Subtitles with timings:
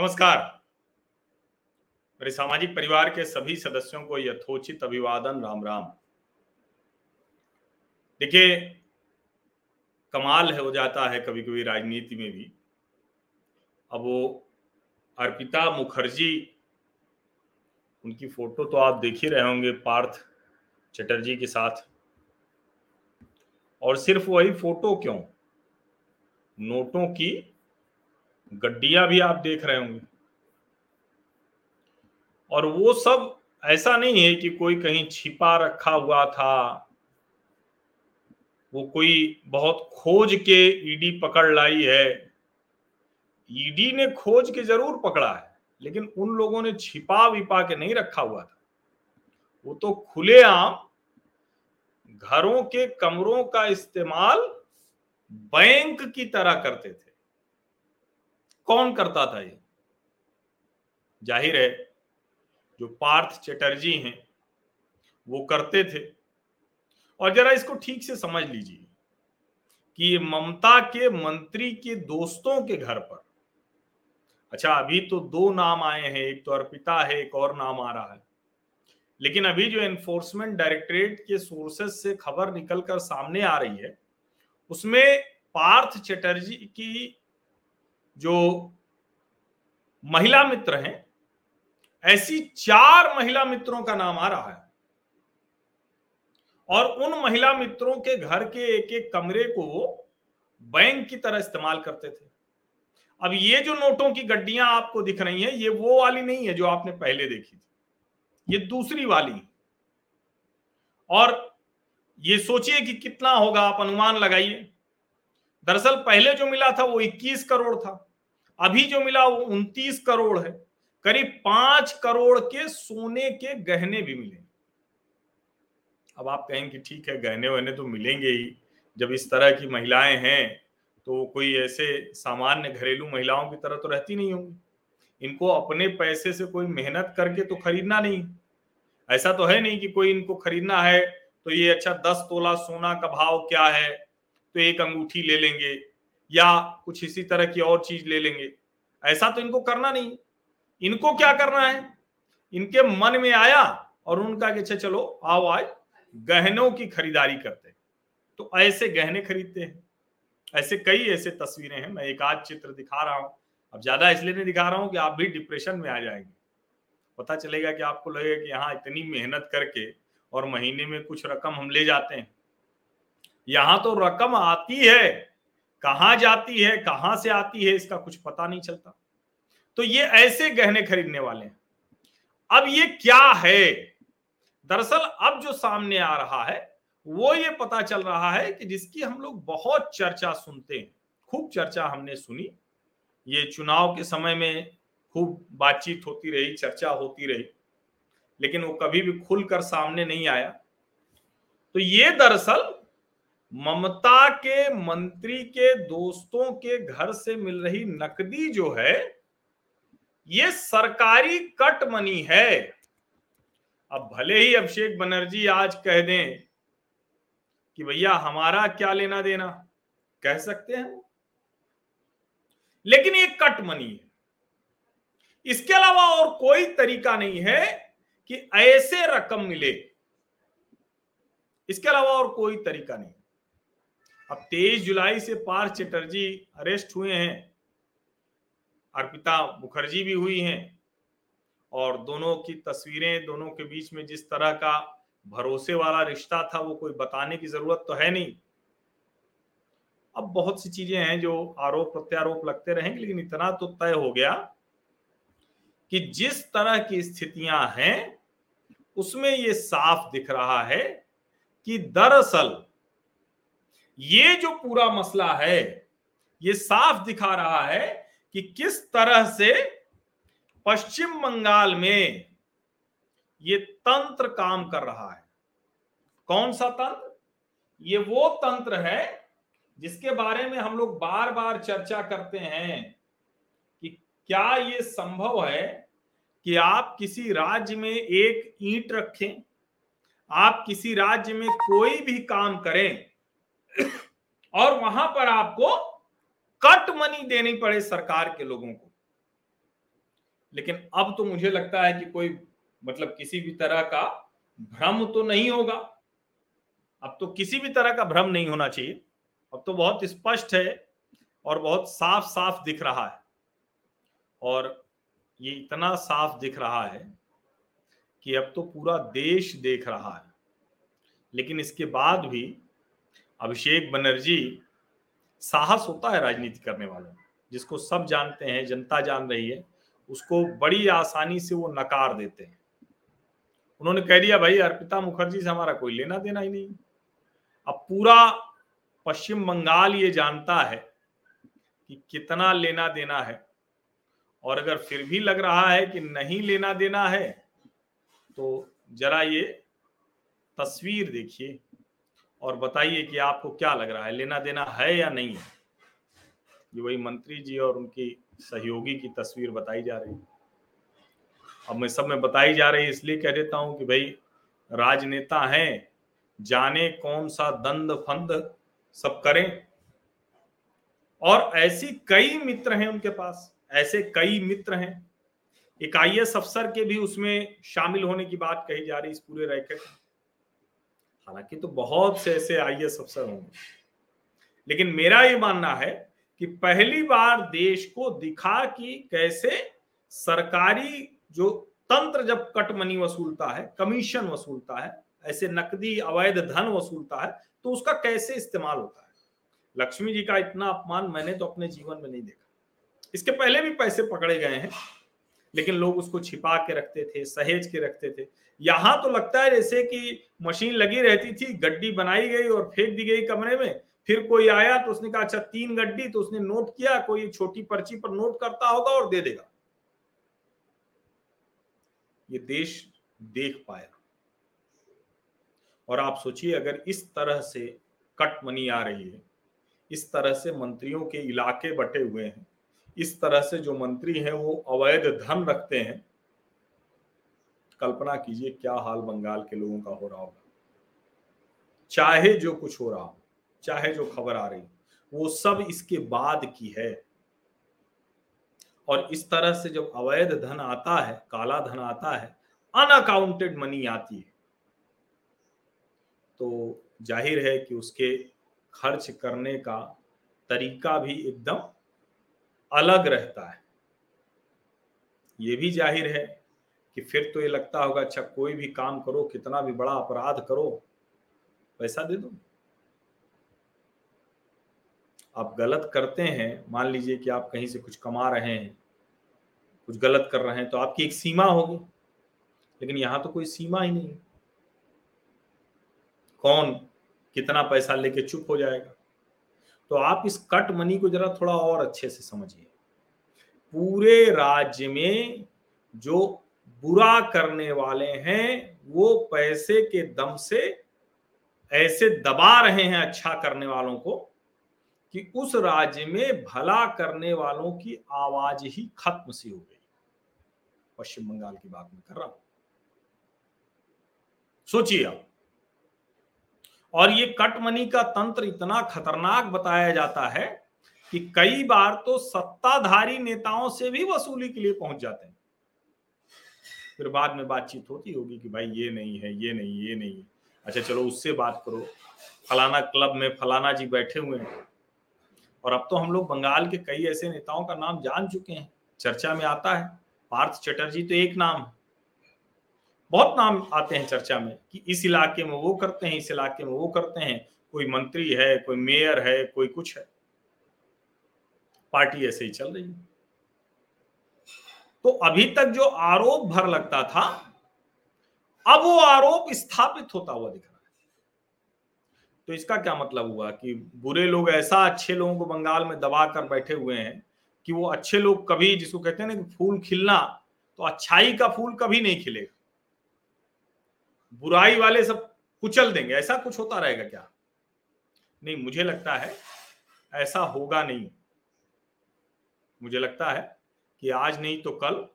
[0.00, 0.64] नमस्कार।
[2.20, 5.84] मेरे सामाजिक परिवार के सभी सदस्यों को यथोचित अभिवादन, राम राम।
[8.20, 8.60] देखिए,
[10.12, 12.52] कमाल है हो जाता है कभी कभी राजनीति में भी।
[13.90, 14.50] अब वो
[15.18, 16.56] अर्पिता मुखर्जी,
[18.04, 20.26] उनकी फ़ोटो तो आप देख ही रहे होंगे पार्थ
[20.94, 21.88] चटर्जी के साथ।
[23.82, 25.22] और सिर्फ़ वही फ़ोटो क्यों?
[26.60, 27.49] नोटों की
[28.52, 30.00] गड्डियाँ भी आप देख रहे होंगे।
[32.52, 36.86] और वो सब ऐसा नहीं है कि कोई कहीं छिपा रखा हुआ था।
[38.72, 42.06] वो कोई बहुत खोज के ईडी पकड़ लाई है।
[43.50, 47.94] ईडी ने खोज के ज़रूर पकड़ा है, लेकिन उन लोगों ने छिपा विपा के नहीं
[47.94, 48.58] रखा हुआ था।
[49.66, 50.78] वो तो खुलेआम
[52.22, 54.40] घरों के कमरों का इस्तेमाल
[55.30, 57.09] बैंक की तरह करते थे।
[58.70, 59.58] कौन करता था ये?
[61.22, 61.68] ज़ाहिर है,
[62.80, 64.18] जो पार्थ चटर्जी हैं,
[65.28, 66.04] वो करते थे।
[67.20, 68.86] और जरा इसको ठीक से समझ लीजिए
[69.98, 73.22] कि ममता के मंत्री के दोस्तों के घर पर
[74.52, 77.92] अच्छा अभी तो दो नाम आए हैं, एक तो अर्पिता है, एक और नाम आ
[77.92, 78.22] रहा है।
[79.20, 83.96] लेकिन अभी जो एनफोर्समेंट डायरेक्टरेट के सोर्सेस से खबर निकलकर सामने आ रही है,
[84.70, 85.22] उसमें
[85.54, 87.19] पार्थ चटर्जी की
[88.20, 88.72] जो
[90.04, 91.06] महिला मित्र हैं,
[92.04, 94.70] ऐसी चार महिला मित्रों का नाम आ रहा है।
[96.68, 99.96] और उन महिला मित्रों के घर के एक एक कमरे को
[100.62, 102.30] बैंक की तरह इस्तेमाल करते थे।
[103.22, 106.54] अब ये जो नोटों की गड्डियाँ आपको दिख रही हैं, ये वो वाली नहीं है
[106.54, 107.62] जो आपने पहले देखी थी।
[108.48, 109.48] ये दूसरी वाली
[111.10, 111.56] और
[112.20, 114.72] ये सोचिए कि कितना होगा, आप अनुमान लगाइए।
[115.64, 118.09] दरअसल पहले जो मिला था वो 21 करोड़ था।
[118.60, 120.50] अभी जो मिला वो 29 करोड़ है।
[121.04, 124.36] करीब पाँच करोड़ के सोने के गहने भी मिले।
[126.16, 128.56] अब आप कहेंगे ठीक है, गहने वहने तो मिलेंगे ही।
[128.96, 130.60] जब इस तरह की महिलाएँ हैं
[131.06, 134.56] तो कोई ऐसे सामान्य घरेलू महिलाओं की तरह तो रहती नहीं होंगी।
[135.22, 138.24] इनको अपने पैसे से कोई मेहनत करके तो खरीदना नहीं।
[139.08, 141.00] ऐसा तो है नहीं कि कोई इनको खरीदना है
[141.44, 143.90] तो ये अच्छा दस तोला सोना का भाव क्या है?
[144.54, 145.74] तो एक अंगूठी ले लेंगे।
[146.32, 148.52] या कुछ इसी तरह की और चीज़ ले लेंगे।
[149.04, 150.16] ऐसा तो इनको करना नहीं।
[150.82, 151.98] इनको क्या करना है?
[152.52, 155.66] इनके मन में आया और उनका कि अच्छा चलो, आओ आज
[156.16, 157.76] गहनों की खरीदारी करते हैं।
[158.38, 159.84] तो ऐसे गहने खरीदते हैं।
[160.54, 163.32] ऐसे कई ऐसे तस्वीरें हैं। मैं एक आध चित्र दिखा रहा हूँ।
[163.74, 166.30] अब ज़्यादा इसलिए नहीं दिखा रहा हूँ कि आप भी डिप्रेशन में आ जाएँगे।
[167.18, 169.90] पता चलेगा कि आपको लगेगा कि यहाँ इतनी मेहनत करके
[170.32, 172.30] और महीने में कुछ रकम हम ले जाते हैं।
[173.48, 175.29] यहाँ तो रकम आती है।
[175.82, 178.96] कहाँ जाती है, कहाँ से आती है, इसका कुछ पता नहीं चलता।
[179.76, 181.56] तो ये ऐसे गहने खरीदने वाले हैं।
[182.50, 183.72] अब ये क्या है?
[184.70, 186.68] दरअसल अब जो सामने आ रहा है,
[187.06, 190.90] वो ये पता चल रहा है कि जिसकी हम लोग बहुत चर्चा सुनते हैं,
[191.28, 192.48] खूब चर्चा हमने सुनी।
[193.26, 194.70] ये चुनाव के समय में
[195.14, 197.44] खूब बातचीत होती रही, चर्चा होती रही,
[198.40, 200.48] लेकिन वो कभी भी खुलकर सामने नहीं आया।
[201.74, 202.62] तो ये दरअसल
[203.54, 209.20] ममता के मंत्री के दोस्तों के घर से मिल रही नकदी जो है,
[210.28, 212.76] ये सरकारी कट मनी है।
[213.92, 216.42] अब भले ही अभिषेक बनर्जी आज कह दें
[217.76, 219.68] कि भैया हमारा क्या लेना देना,
[220.22, 221.02] कह सकते हैं।
[222.86, 224.10] लेकिन ये कट मनी है।
[225.46, 227.94] इसके अलावा और कोई तरीका नहीं है
[228.26, 229.90] कि ऐसे रकम मिले।
[231.68, 233.12] इसके अलावा और कोई तरीका नहीं।
[234.30, 236.26] अब तेईस जुलाई से पार्थ चटर्जी
[236.56, 237.50] अरेस्ट हुए हैं।
[238.94, 240.78] अर्पिता मुखर्जी भी हुई हैं
[241.72, 244.78] और दोनों की तस्वीरें दोनों के बीच में जिस तरह का
[245.26, 248.34] भरोसे वाला रिश्ता था, वो कोई बताने की ज़रूरत तो है नहीं।
[250.16, 254.12] अब बहुत सी चीज़ें हैं जो आरोप प्रत्यारोप लगते रहेंगे, लेकिन इतना तो तय हो
[254.12, 254.32] गया
[255.92, 258.18] कि जिस तरह की स्थितियाँ हैं,
[258.96, 260.82] उसमें ये साफ़ दिख रहा है
[261.66, 262.48] कि दरअसल
[264.00, 265.88] ये जो पूरा मसला है,
[266.42, 267.86] ये साफ़ दिखा रहा है
[268.34, 269.52] कि किस तरह से
[270.66, 272.26] पश्चिम बंगाल में
[273.42, 275.24] ये तंत्र काम कर रहा है।
[276.28, 277.18] कौन सा तंत्र?
[277.80, 279.28] ये वो तंत्र है
[279.78, 282.96] जिसके बारे में हम लोग बार बार चर्चा करते हैं
[283.82, 283.88] कि
[284.26, 285.88] क्या ये संभव है
[286.46, 289.42] कि आप किसी राज्य में एक ईंट रखें,
[290.30, 293.09] आप किसी राज्य में कोई भी काम करें
[294.54, 295.76] और वहाँ पर आपको
[296.62, 298.90] कट मनी देनी पड़े सरकार के लोगों को।
[300.54, 302.38] लेकिन अब तो मुझे लगता है कि कोई
[302.84, 305.74] मतलब किसी भी तरह का भ्रम तो नहीं होगा।
[307.02, 309.04] अब तो किसी भी तरह का भ्रम नहीं होना चाहिए।
[309.54, 310.92] अब तो बहुत स्पष्ट है
[311.44, 313.22] और बहुत साफ़ साफ़ दिख रहा है।
[314.42, 314.88] और
[315.40, 317.18] ये इतना साफ़ दिख रहा है
[318.22, 320.32] कि अब तो पूरा देश देख रहा है।
[321.34, 322.62] लेकिन इसके बाद भी
[323.40, 324.62] अभिषेक बनर्जी
[325.40, 327.12] साहस होता है राजनीति करने वालों
[327.52, 329.64] जिसको सब जानते हैं, जनता जान रही है,
[330.08, 332.58] उसको बड़ी आसानी से वो नकार देते हैं।
[333.80, 336.68] उन्होंने कह दिया, भाई, अर्पिता मुखर्जी से हमारा कोई लेना देना ही नहीं।
[337.68, 338.30] अब पूरा
[339.06, 340.92] पश्चिम बंगाल ये जानता है
[341.88, 343.46] कि कितना लेना देना है।
[344.44, 347.44] और अगर फिर भी लग रहा है कि नहीं लेना देना है
[348.36, 349.42] तो जरा ये
[350.58, 351.58] तस्वीर देखिए।
[352.42, 355.42] और बताइए कि आपको क्या लग रहा है, लेना देना है या नहीं है?
[356.74, 360.28] ये वही मंत्री जी और उनकी सहयोगी की तस्वीर बताई जा रही है।
[361.68, 364.16] अब मैं सब में बताई जा रही इसलिए कह देता हूँ कि भाई,
[364.72, 365.88] राजनेता हैं,
[366.40, 368.56] जाने कौन सा दंद फंद
[368.92, 369.62] सब करें।
[371.22, 375.10] और ऐसी कई मित्र हैं उनके पास, ऐसे कई मित्र हैं।
[375.82, 379.46] एक आई अफसर के भी उसमें शामिल होने की बात कही जा रही इस पूरे
[379.46, 379.99] रैकेट में।
[381.28, 383.50] हालाँकि तो बहुत से ऐसे आई एस अफसर होंगे।
[384.68, 385.90] लेकिन मेरा ये मानना है
[386.40, 389.50] कि पहली बार देश को दिखा कि कैसे
[390.12, 391.50] सरकारी जो
[391.90, 397.32] तंत्र जब कट मनी वसूलता है, कमीशन वसूलता है, ऐसे नकदी, अवैध धन वसूलता है
[397.64, 399.08] तो उसका कैसे इस्तेमाल होता है?
[399.76, 402.46] लक्ष्मी जी का इतना अपमान मैंने तो अपने जीवन में नहीं देखा।
[403.14, 404.70] इसके पहले भी पैसे पकड़े गए हैं।
[405.54, 408.26] लेकिन लोग उसको छिपा के रखते थे, सहेज के रखते थे।
[408.60, 412.96] यहाँ तो लगता है जैसे कि मशीन लगी रहती थी, गड्डी बनाई गई और फेंक
[412.96, 416.38] दी गई कमरे में, फिर कोई आया तो उसने कहा अच्छा तीन गड्डी। तो उसने
[416.38, 419.46] नोट किया, कोई छोटी पर्ची पर नोट करता होगा और दे देगा।
[422.28, 422.84] ये देश
[423.20, 423.88] देख पाया।
[425.88, 427.66] और आप सोचिए, अगर इस तरह से
[428.18, 429.22] कट मनी आ रही है,
[429.90, 432.46] इस तरह से मंत्रियों के इलाके बटे हुए हैं
[433.00, 436.04] इस तरह से जो मंत्री हैं वो अवैध धन रखते हैं।
[437.80, 440.42] कल्पना कीजिए क्या हाल बंगाल के लोगों का हो रहा होगा।
[441.90, 443.16] चाहे जो कुछ हो रहा हो,
[443.64, 444.62] चाहे जो खबर आ रही
[445.12, 446.90] वो सब इसके बाद की है।
[448.88, 452.36] और इस तरह से जब अवैध धन आता है, काला धन आता है
[452.74, 454.32] अनअकाउंटेड मनी आती है
[456.40, 458.16] तो ज़ाहिर है कि उसके
[458.74, 459.78] खर्च करने का
[460.50, 461.56] तरीका भी एकदम
[462.72, 463.58] अलग रहता है।
[465.38, 466.24] ये भी ज़ाहिर है
[466.96, 470.44] कि फिर तो ये लगता होगा अच्छा कोई भी काम करो, कितना भी बड़ा अपराध
[470.48, 470.70] करो,
[471.80, 472.30] पैसा दे दो।
[475.36, 478.76] आप गलत करते हैं, मान लीजिए कि आप कहीं से कुछ कमा रहे हैं,
[479.88, 481.76] कुछ गलत कर रहे हैं तो आपकी एक सीमा होगी।
[482.80, 484.16] लेकिन यहाँ तो कोई सीमा ही नहीं
[486.44, 486.72] कौन
[487.36, 488.94] कितना पैसा लेके चुप हो जाएगा?
[489.90, 492.66] तो आप इस कट मनी को जरा थोड़ा और अच्छे से समझिए।
[493.72, 495.44] पूरे राज्य में
[495.96, 496.42] जो
[496.82, 500.84] बुरा करने वाले हैं, वो पैसे के दम से
[501.72, 504.16] ऐसे दबा रहे हैं अच्छा करने वालों को
[505.12, 509.80] कि उस राज्य में भला करने वालों की आवाज़ ही खत्म सी हो गई।
[510.98, 512.38] पश्चिम बंगाल की बात मैं कर रहा हूँ।
[514.66, 515.29] सोचिए आप।
[516.94, 520.46] और ये कट मनी का तंत्र इतना खतरनाक बताया जाता है
[521.12, 525.36] कि कई बार तो सत्ताधारी नेताओं से भी वसूली के लिए पहुँच जाते हैं।
[526.96, 530.22] फिर बाद में बातचीत होती होगी कि भाई ये नहीं है, ये नहीं ये नहीं
[530.66, 531.86] अच्छा चलो उससे बात करो।
[532.48, 534.64] फलाना क्लब में फलाना जी बैठे हुए हैं।
[535.64, 538.70] और अब तो हम लोग बंगाल के कई ऐसे नेताओं का नाम जान चुके हैं।
[539.00, 539.86] चर्चा में आता है।
[540.32, 541.72] पार्थ चटर्जी तो एक नाम है।
[543.10, 546.64] बहुत नाम आते हैं चर्चा में कि इस इलाके में वो करते हैं, इस इलाके
[546.64, 550.08] में वो करते हैं। कोई मंत्री है, कोई मेयर है, कोई कुछ है।
[551.92, 553.08] पार्टी ऐसे ही चल रही है।
[555.04, 557.22] तो अभी तक जो आरोप भर लगता था,
[558.66, 560.80] अब वो आरोप स्थापित होता हुआ दिख रहा है।
[562.48, 566.26] तो इसका क्या मतलब हुआ कि बुरे लोग ऐसा अच्छे लोगों को बंगाल में दबा
[566.26, 567.22] कर बैठे हुए हैं
[567.64, 570.18] कि वो अच्छे लोग कभी, जिसको कहते हैं ना कि फूल खिलना
[570.78, 572.56] तो अच्छाई का फूल कभी नहीं खिलेगा।
[574.32, 577.30] बुराई वाले सब कुचल देंगे। ऐसा कुछ होता रहेगा क्या?
[578.44, 579.34] नहीं, मुझे लगता है
[580.14, 581.10] ऐसा होगा नहीं।
[582.82, 583.60] मुझे लगता है
[584.00, 585.08] कि आज नहीं तो कल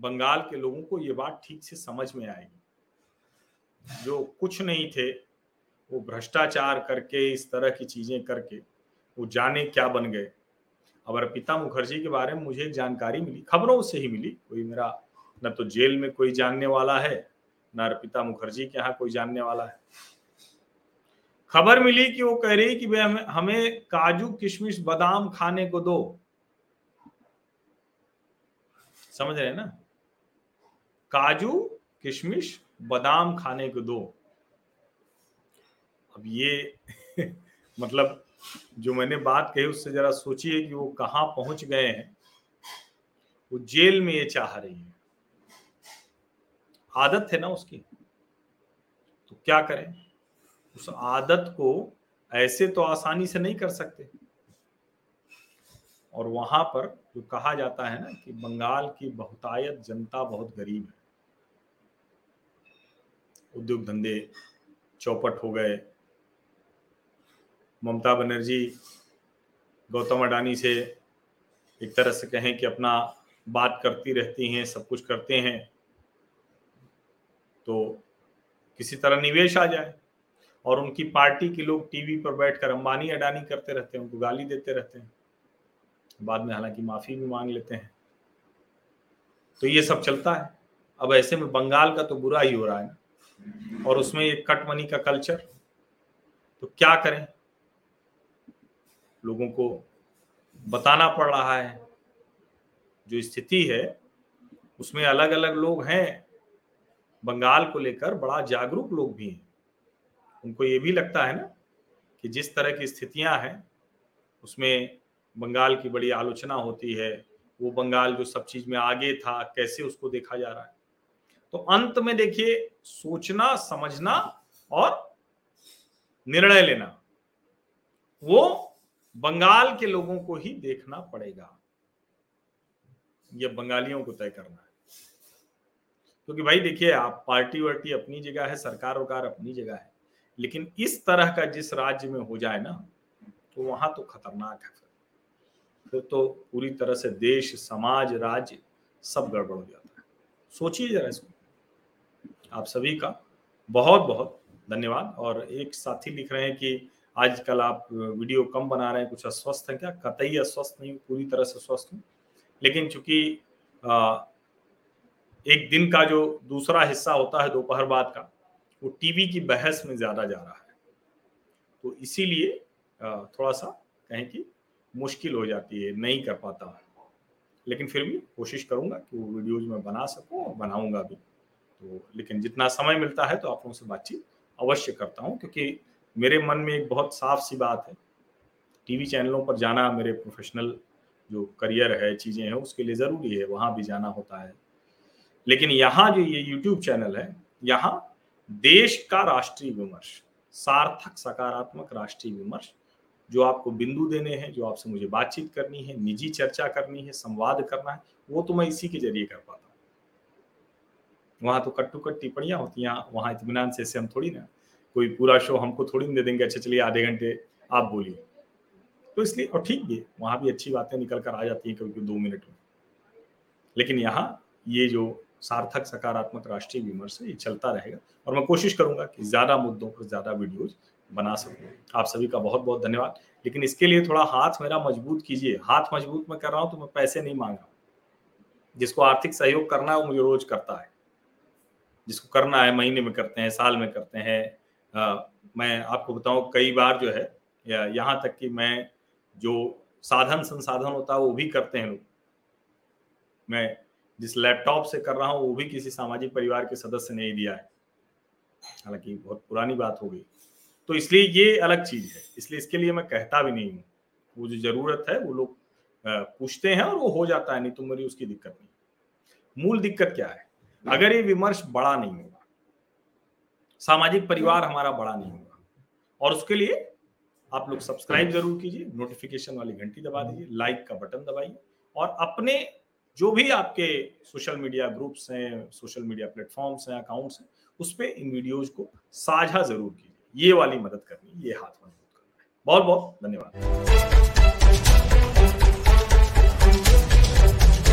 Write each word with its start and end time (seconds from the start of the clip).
बंगाल 0.00 0.40
के 0.40 0.56
लोगों 0.56 0.82
को 0.82 0.98
ये 0.98 1.12
बात 1.12 1.40
ठीक 1.44 1.64
से 1.64 1.76
समझ 1.76 2.14
में 2.14 2.28
आएगी। 2.28 4.04
जो 4.04 4.22
कुछ 4.40 4.62
नहीं 4.62 4.90
थे, 4.90 5.10
वो 5.10 6.00
भ्रष्टाचार 6.00 6.78
करके, 6.78 7.32
इस 7.32 7.50
तरह 7.52 7.70
की 7.70 7.84
चीज़ें 7.84 8.22
करके, 8.24 8.58
वो 9.18 9.26
जाने 9.26 9.64
क्या 9.64 9.88
बन 9.88 10.10
गए। 10.12 10.32
अब 11.06 11.16
अर्पिता 11.16 11.56
मुखर्जी 11.58 12.00
के 12.02 12.08
बारे 12.08 12.34
में 12.34 12.42
मुझे 12.42 12.70
जानकारी 12.70 13.20
मिली, 13.20 13.40
खबरों 13.40 13.82
से 13.82 13.98
ही 13.98 14.08
मिली। 14.08 14.30
कोई 14.48 14.64
मेरा, 14.64 15.02
न 15.44 15.50
तो 15.50 15.64
जेल 15.64 15.96
में 15.96 16.10
कोई 16.12 16.32
जानने 16.32 16.66
वाला 16.66 17.00
है 17.00 17.31
न 17.76 17.82
अर्पिता 17.82 18.22
मुखर्जी 18.22 18.66
के 18.66 18.78
यहाँ 18.78 18.96
कोई 18.98 19.10
जानने 19.10 19.40
वाला 19.40 19.64
है। 19.64 19.80
खबर 21.50 21.82
मिली 21.82 22.12
कि 22.12 22.22
वो 22.22 22.36
कह 22.36 22.54
रही 22.54 22.76
कि 22.76 22.86
भाई 22.86 23.00
हमें 23.00 23.24
हमें 23.24 23.80
काजू, 23.80 24.32
किशमिश, 24.32 24.80
बादाम 24.80 25.30
खाने 25.30 25.66
को 25.66 25.80
दो। 25.80 26.20
समझ 29.10 29.38
रहे 29.38 29.48
हैं 29.48 29.54
ना? 29.54 29.78
काजू, 31.10 31.78
किशमिश, 32.02 32.62
बादाम 32.82 33.36
खाने 33.36 33.68
को 33.68 33.80
दो। 33.80 34.14
अब 36.16 36.22
ये 36.26 36.76
मतलब 37.80 38.24
जो 38.78 38.94
मैंने 38.94 39.16
बात 39.16 39.52
कही 39.54 39.64
उससे 39.64 39.90
जरा 39.90 40.10
सोचिए 40.10 40.66
कि 40.66 40.74
वो 40.74 40.88
कहाँ 40.88 41.26
पहुँच 41.26 41.64
गए 41.64 41.86
हैं। 41.86 42.16
वो 43.52 43.58
जेल 43.58 44.00
में 44.00 44.12
ये 44.12 44.24
चाह 44.24 44.56
रही 44.56 44.80
है। 44.80 44.91
आदत 46.96 47.32
है 47.32 47.38
ना 47.38 47.48
उसकी। 47.48 47.78
तो 49.28 49.36
क्या 49.44 49.62
करें? 49.62 50.06
उस 50.76 50.86
आदत 50.96 51.44
को 51.48 51.96
ऐसे 52.34 52.68
तो 52.68 52.82
आसानी 52.82 53.26
से 53.26 53.38
नहीं 53.38 53.54
कर 53.54 53.68
सकते। 53.68 54.10
और 56.14 56.26
वहाँ 56.26 56.64
पर 56.64 57.04
जो 57.14 57.22
कहा 57.22 57.54
जाता 57.54 57.88
है 57.88 58.02
ना 58.02 58.12
कि 58.12 58.32
बंगाल 58.32 58.86
की 58.88 59.10
बहुतायत 59.10 59.80
जनता 59.80 60.24
बहुत 60.24 60.56
गरीब 60.56 60.82
है। 60.82 61.02
उद्योग 63.56 63.84
धंधे 63.84 64.30
चौपट 65.00 65.42
हो 65.42 65.52
गए। 65.52 65.80
ममता 67.84 68.14
बनर्जी 68.14 68.78
गौतम 69.92 70.24
अडानी 70.24 70.56
से 70.56 70.98
एक 71.82 71.96
तरह 71.96 72.12
से 72.12 72.26
कहें 72.26 72.58
कि 72.58 72.66
अपना 72.66 73.16
बात 73.48 73.80
करती 73.82 74.12
रहती 74.12 74.52
हैं, 74.52 74.64
सब 74.64 74.88
कुछ 74.88 75.00
करते 75.00 75.34
हैं। 75.34 75.70
तो 77.66 78.04
किसी 78.78 78.96
तरह 78.96 79.20
निवेश 79.20 79.56
आ 79.56 79.66
जाए 79.66 79.94
और 80.66 80.80
उनकी 80.80 81.04
पार्टी 81.04 81.48
के 81.48 81.62
लोग 81.62 81.90
टीवी 81.90 82.16
पर 82.16 82.34
बैठकर 82.34 82.70
अंबानी 82.70 83.10
अडानी 83.10 83.40
करते 83.40 83.72
रहते 83.72 83.98
हैं, 83.98 84.04
उनको 84.04 84.18
गाली 84.18 84.44
देते 84.44 84.72
रहते 84.72 84.98
हैं। 84.98 85.12
बाद 86.22 86.40
में 86.40 86.54
हालाँकि 86.54 86.82
माफ़ी 86.82 87.16
भी 87.16 87.26
मांग 87.26 87.50
लेते 87.50 87.74
हैं। 87.74 87.90
तो 89.60 89.66
ये 89.66 89.82
सब 89.82 90.02
चलता 90.02 90.34
है। 90.34 90.58
अब 91.00 91.14
ऐसे 91.14 91.36
में 91.36 91.52
बंगाल 91.52 91.96
का 91.96 92.02
तो 92.02 92.14
बुरा 92.14 92.40
ही 92.40 92.54
हो 92.54 92.66
रहा 92.66 92.80
है 92.80 92.86
ना। 92.86 92.96
और 93.90 93.98
उसमें 93.98 94.26
ये 94.26 94.44
कट 94.48 94.68
मनी 94.68 94.84
का 94.84 94.98
कल्चर 94.98 95.34
तो 96.60 96.66
क्या 96.78 96.94
करें? 96.94 97.26
लोगों 99.24 99.48
को 99.48 99.90
बताना 100.68 101.08
पड़ 101.08 101.30
रहा 101.30 101.56
है। 101.56 101.86
जो 103.08 103.22
स्थिति 103.22 103.64
है, 103.64 104.00
उसमें 104.80 105.04
अलग 105.04 105.30
अलग 105.30 105.54
लोग 105.54 105.84
हैं। 105.84 106.26
बंगाल 107.24 107.70
को 107.70 107.78
लेकर 107.78 108.14
बड़ा 108.14 108.40
जागरूक 108.40 108.92
लोग 108.92 109.16
भी 109.16 109.30
हैं। 109.30 109.48
उनको 110.44 110.64
ये 110.64 110.78
भी 110.78 110.92
लगता 110.92 111.24
है 111.24 111.36
ना 111.36 111.42
कि 112.22 112.28
जिस 112.28 112.54
तरह 112.56 112.76
की 112.76 112.86
स्थितियाँ 112.86 113.38
हैं, 113.38 113.70
उसमें 114.42 114.98
बंगाल 115.38 115.76
की 115.76 115.88
बड़ी 115.88 116.10
आलोचना 116.10 116.54
होती 116.54 116.94
है, 116.94 117.26
वो 117.62 117.70
बंगाल 117.70 118.14
जो 118.14 118.24
सब 118.24 118.44
चीज़ 118.44 118.70
में 118.70 118.78
आगे 118.78 119.14
था, 119.14 119.42
कैसे 119.42 119.82
उसको 119.82 120.08
देखा 120.08 120.36
जा 120.36 120.48
रहा 120.48 120.64
है। 120.64 120.74
तो 121.52 121.58
अंत 121.58 121.98
में 121.98 122.16
देखिए, 122.16 122.70
सोचना, 122.84 123.56
समझना 123.56 124.44
और 124.70 125.16
निर्णय 126.28 126.62
लेना, 126.62 127.02
वो 128.22 128.68
बंगाल 129.16 129.76
के 129.76 129.86
लोगों 129.86 130.20
को 130.20 130.36
ही 130.36 130.54
देखना 130.54 131.00
पड़ेगा। 131.00 131.58
यह 133.34 133.48
बंगालियों 133.48 134.04
को 134.04 134.12
तय 134.12 134.30
करना 134.30 134.62
है। 134.62 134.71
क्योंकि 136.32 136.42
भाई 136.42 136.60
देखिए, 136.60 136.90
आप 136.90 137.24
पार्टी 137.26 137.60
वार्टी 137.60 137.92
अपनी 137.92 138.20
जगह 138.20 138.46
है, 138.46 138.56
सरकार 138.56 138.98
वकार 138.98 139.24
अपनी 139.26 139.52
जगह 139.52 139.74
है। 139.74 139.90
लेकिन 140.38 140.66
इस 140.78 141.04
तरह 141.06 141.30
का 141.30 141.44
जिस 141.46 141.72
राज्य 141.74 142.08
में 142.08 142.20
हो 142.20 142.38
जाए 142.38 142.60
ना 142.60 142.72
तो 143.56 143.62
वहाँ 143.62 143.92
तो 143.96 144.02
खतरनाक 144.02 144.62
है 144.64 144.70
फिर। 145.90 146.00
तो 146.02 146.26
पूरी 146.52 146.70
तरह 146.70 146.94
से 146.94 147.08
देश, 147.10 147.54
समाज, 147.58 148.14
राज्य 148.14 148.58
सब 149.04 149.28
गड़बड़ 149.30 149.56
हो 149.56 149.64
जाता 149.64 149.94
है। 149.98 150.04
सोचिए 150.52 150.88
जरा 150.88 151.08
इसको। 151.08 151.28
आप 152.52 152.66
सभी 152.66 152.96
का 152.96 153.14
बहुत 153.70 154.08
बहुत 154.08 154.40
धन्यवाद। 154.70 155.14
और 155.18 155.42
एक 155.44 155.74
साथी 155.74 156.10
लिख 156.10 156.32
रहे 156.32 156.44
हैं 156.44 156.56
कि 156.56 156.88
आजकल 157.16 157.60
आप 157.60 157.86
वीडियो 157.92 158.44
कम 158.44 158.68
बना 158.68 158.90
रहे 158.92 159.02
हैं, 159.02 159.10
कुछ 159.10 159.26
अस्वस्थ 159.26 159.70
हैं 159.70 159.78
क्या? 159.78 159.90
कतई 160.06 160.36
अस्वस्थ 160.38 160.82
नहीं 160.82 160.96
पूरी 160.98 161.24
तरह 161.26 161.44
से 161.44 161.60
स्वस्थ 161.60 161.92
हूँ। 161.92 162.02
लेकिन 162.62 162.88
चूँकि 162.88 163.40
एक 165.46 165.68
दिन 165.70 165.90
का 165.90 166.04
जो 166.04 166.40
दूसरा 166.48 166.82
हिस्सा 166.82 167.12
होता 167.12 167.42
है 167.42 167.50
दोपहर 167.50 167.84
बाद 167.86 168.12
का, 168.14 168.30
वो 168.82 168.90
टीवी 169.00 169.26
की 169.28 169.40
बहस 169.42 169.82
में 169.86 169.96
ज़्यादा 169.96 170.24
जा 170.24 170.36
रहा 170.36 170.54
है। 170.58 170.74
तो 171.84 171.96
इसीलिए 172.02 172.50
थोड़ा 173.00 173.50
सा 173.52 173.66
कहें 174.10 174.28
कि 174.28 174.44
मुश्किल 174.94 175.34
हो 175.34 175.46
जाती 175.46 175.82
है, 175.82 175.92
नहीं 175.92 176.22
कर 176.24 176.34
पाता 176.34 176.78
लेकिन 177.66 177.86
फिर 177.86 178.02
भी 178.04 178.16
कोशिश 178.36 178.64
करूँगा 178.64 178.96
कि 178.96 179.16
वो 179.16 179.26
वीडियोज़ 179.32 179.64
में 179.64 179.82
बना 179.82 180.04
सकूँ 180.06 180.44
और 180.44 180.54
बनाऊँगा 180.56 181.02
भी। 181.02 181.14
तो 181.14 182.00
लेकिन 182.16 182.40
जितना 182.40 182.68
समय 182.68 182.94
मिलता 182.96 183.26
है 183.26 183.36
तो 183.36 183.48
आप 183.48 183.58
लोगों 183.58 183.72
से 183.72 183.86
बातचीत 183.86 184.24
अवश्य 184.58 184.92
करता 184.92 185.22
हूँ, 185.22 185.36
क्योंकि 185.38 185.80
मेरे 186.16 186.38
मन 186.38 186.58
में 186.58 186.72
एक 186.74 186.88
बहुत 186.88 187.14
साफ़ 187.14 187.40
सी 187.40 187.56
बात 187.56 187.84
है। 187.88 187.94
टीवी 188.88 189.06
चैनलों 189.06 189.44
पर 189.46 189.56
जाना 189.56 189.90
मेरे 189.92 190.12
प्रोफेशनल 190.14 190.74
जो 191.30 191.44
करियर 191.60 191.92
है, 192.04 192.14
चीज़ें 192.16 192.44
हैं, 192.44 192.52
उसके 192.52 192.82
लिए 192.82 192.94
ज़रूरी 192.94 193.34
है, 193.34 193.44
वहाँ 193.46 193.74
भी 193.74 193.82
जाना 193.82 194.08
होता 194.08 194.42
है। 194.42 194.52
लेकिन 195.46 195.70
यहाँ 195.70 196.10
जो 196.14 196.20
ये 196.20 196.40
यूट्यूब 196.40 196.80
चैनल 196.80 197.16
है 197.16 197.34
यहाँ 197.64 198.14
देश 198.50 198.96
का 199.10 199.22
राष्ट्रीय 199.22 199.72
विमर्श 199.72 200.22
सार्थक 200.54 201.18
सकारात्मक 201.18 201.92
राष्ट्रीय 201.94 202.34
विमर्श 202.34 202.72
जो 203.30 203.42
आपको 203.42 203.70
बिंदु 203.70 204.06
देने 204.06 204.34
हैं 204.36 204.52
जो 204.52 204.64
आपसे 204.64 204.90
मुझे 204.90 205.06
बातचीत 205.06 205.52
करनी 205.54 205.82
है 205.82 205.96
निजी 206.00 206.28
चर्चा 206.28 206.66
करनी 206.68 207.02
है 207.02 207.12
संवाद 207.12 207.66
करना 207.70 207.92
है 207.92 208.02
वो 208.30 208.42
तो 208.42 208.54
मैं 208.54 208.66
इसी 208.66 208.88
के 208.88 208.98
ज़रिए 208.98 209.24
कर 209.24 209.36
पाता 209.36 209.66
हूँ। 209.66 209.74
वहाँ 211.40 211.62
तो 211.64 211.70
कट्टू 211.70 211.98
कट 211.98 212.20
टिप्पणियाँ 212.20 212.58
होती 212.58 212.82
हैं 212.82 212.96
वहाँ 213.12 213.32
इतमान 213.32 213.70
से, 213.70 213.84
से 213.84 213.98
हम 213.98 214.06
थोड़ी 214.06 214.30
ना 214.30 214.46
कोई 214.96 215.08
पूरा 215.08 215.38
शो 215.38 215.56
हमको 215.56 215.84
थोड़ी 215.84 216.06
दे 216.06 216.22
देंगे 216.22 216.44
अच्छा 216.44 216.60
चलिए 216.60 216.80
आधे 216.80 217.06
घंटे 217.06 217.38
आप 217.70 217.90
बोलिए। 217.92 218.22
तो 219.16 219.22
इसलिए 219.22 219.46
और 219.46 219.62
ठीक 219.62 219.84
भी 219.84 220.02
वहाँ 220.20 220.40
भी 220.40 220.50
अच्छी 220.50 220.70
बातें 220.70 220.96
निकल 220.98 221.20
कर 221.20 221.34
आ 221.34 221.44
जाती 221.44 221.68
हैं 221.68 221.78
कभी 221.78 222.00
दो 222.00 222.18
मिनट 222.18 222.44
में। 222.48 222.56
लेकिन 223.76 223.98
यहाँ 223.98 224.44
ये 224.68 224.88
जो 224.88 225.21
सार्थक, 225.42 225.86
सकारात्मक, 225.86 226.46
राष्ट्रीय 226.46 226.82
विमर्श 226.84 227.18
ये 227.22 227.32
चलता 227.34 227.70
रहेगा। 227.72 227.98
और 228.26 228.34
मैं 228.34 228.44
कोशिश 228.46 228.74
करूँगा 228.74 229.04
कि 229.06 229.24
ज़्यादा 229.24 229.56
मुद्दों 229.58 229.88
पर 229.88 230.06
ज़्यादा 230.06 230.32
वीडियोज़ 230.32 230.72
बना 231.10 231.34
सकूँ। 231.36 231.70
आप 231.94 232.06
सभी 232.06 232.26
का 232.26 232.38
बहुत 232.38 232.60
बहुत 232.60 232.82
धन्यवाद। 232.82 233.18
लेकिन 233.44 233.62
इसके 233.62 233.86
लिए 233.86 234.02
थोड़ा 234.02 234.22
हाथ 234.26 234.60
मेरा 234.62 234.78
मज़बूत 234.78 235.22
कीजिए। 235.22 235.58
हाथ 235.64 235.94
मज़बूत 235.94 236.26
मैं 236.30 236.38
कर 236.38 236.52
रहा 236.52 236.60
हूँ 236.60 236.70
तो 236.70 236.76
मैं 236.78 236.86
पैसे 236.94 237.22
नहीं 237.22 237.34
मांग 237.34 237.54
रहा 237.54 237.68
जिसको 238.76 239.02
आर्थिक 239.02 239.34
सहयोग 239.34 239.68
करना 239.70 239.92
है 239.92 239.98
वो 239.98 240.04
मुझे 240.04 240.20
रोज 240.20 240.44
करता 240.44 240.80
है। 240.80 240.90
जिसको 242.08 242.28
करना 242.32 242.62
है, 242.62 242.74
महीने 242.74 243.00
में 243.00 243.12
करते 243.12 243.40
हैं, 243.40 243.50
साल 243.50 243.76
में 243.76 243.90
करते 243.92 244.18
हैं। 244.18 244.58
मैं 245.56 245.82
आपको 245.84 246.14
बताऊँ, 246.14 246.50
कई 246.54 246.72
बार 246.72 246.98
जो 246.98 247.10
है, 247.10 247.22
या 247.66 247.84
यहाँ 247.86 248.20
तक 248.22 248.36
कि 248.38 248.48
मैं 248.50 248.88
जो 249.36 249.52
साधन 250.04 250.42
संसाधन 250.42 250.92
होता 250.92 251.14
है 251.14 251.20
वो 251.20 251.32
भी 251.32 251.48
करते 251.48 251.78
हैं 251.78 251.86
लोग। 251.86 251.98
मैं 253.48 253.76
जिस 254.22 254.36
लैपटॉप 254.36 254.84
से 254.86 254.98
कर 255.00 255.16
रहा 255.16 255.28
हूँ, 255.28 255.40
वो 255.40 255.54
भी 255.54 255.64
किसी 255.68 255.90
सामाजिक 255.90 256.34
परिवार 256.34 256.64
के 256.64 256.76
सदस्य 256.76 257.14
ने 257.14 257.24
ही 257.24 257.32
दिया 257.32 257.52
है। 257.52 257.70
हालाँकि 258.62 259.14
बहुत 259.16 259.44
पुरानी 259.48 259.74
बात 259.76 259.98
हो 260.02 260.08
गई। 260.08 260.24
तो 260.88 260.94
इसलिए 260.94 261.22
ये 261.22 261.58
अलग 261.60 261.82
चीज़ 261.84 262.12
है। 262.14 262.22
इसलिए 262.38 262.58
इसके 262.58 262.78
लिए 262.78 262.92
मैं 262.92 263.06
कहता 263.06 263.42
भी 263.42 263.52
नहीं 263.52 263.70
हूँ। 263.72 263.82
वो 264.36 264.48
जो 264.48 264.56
ज़रूरत 264.60 265.04
है, 265.08 265.18
वो 265.18 265.32
लोग 265.32 265.56
पूछते 266.04 266.74
हैं 266.74 266.82
और 266.82 266.94
वो 266.96 267.08
हो 267.10 267.24
जाता 267.26 267.54
है, 267.54 267.60
नहीं 267.60 267.72
तो 267.72 267.82
मेरी 267.84 268.04
उसकी 268.04 268.26
दिक्कत 268.26 268.56
नहीं। 268.60 268.68
मूल 269.56 269.80
दिक्कत 269.80 270.12
क्या 270.14 270.26
है? 270.28 270.46
अगर 270.84 271.12
ये 271.12 271.22
विमर्श 271.22 271.62
बड़ा 271.70 271.94
नहीं 271.96 272.12
होगा, 272.12 272.46
सामाजिक 273.82 274.28
परिवार 274.28 274.64
हमारा 274.64 274.90
बड़ा 274.92 275.14
नहीं 275.14 275.30
होगा, 275.30 275.58
और 276.20 276.32
उसके 276.32 276.54
लिए 276.54 276.74
आप 277.52 277.68
लोग 277.70 277.80
सब्सक्राइब 277.80 278.30
ज़रूर 278.30 278.60
कीजिए 278.60 278.84
नोटिफिकेशन 278.94 279.56
वाली 279.56 279.72
घंटी 279.74 280.00
दबा 280.00 280.22
दीजिए 280.22 280.46
लाइक 280.52 280.86
का 280.88 280.94
बटन 280.96 281.24
दबाइए, 281.24 281.56
और 281.96 282.16
अपने 282.20 282.54
जो 283.18 283.30
भी 283.32 283.48
आपके 283.50 283.86
सोशल 284.24 284.56
मीडिया 284.56 284.86
ग्रुप्स 284.88 285.30
हैं 285.30 285.70
सोशल 285.70 286.02
मीडिया 286.02 286.26
प्लेटफॉर्म्स 286.26 286.88
हैं 286.88 286.96
अकाउंट्स 286.98 287.40
हैं, 287.40 287.48
उस 287.80 287.92
पर 287.94 288.04
इन 288.04 288.30
वीडियोज़ 288.30 288.70
को 288.70 288.90
साझा 289.12 289.62
ज़रूर 289.62 289.90
कीजिए। 289.90 290.46
ये 290.46 290.52
वाली 290.52 290.78
मदद 290.78 291.02
करनी, 291.08 291.48
ये 291.48 291.54
हाथ 291.54 291.86
मज़बूत 291.86 292.08
करना 292.14 292.42
है। 292.42 292.50
बहुत 292.66 292.82
बहुत 292.82 293.18
धन्यवाद। 293.24 294.41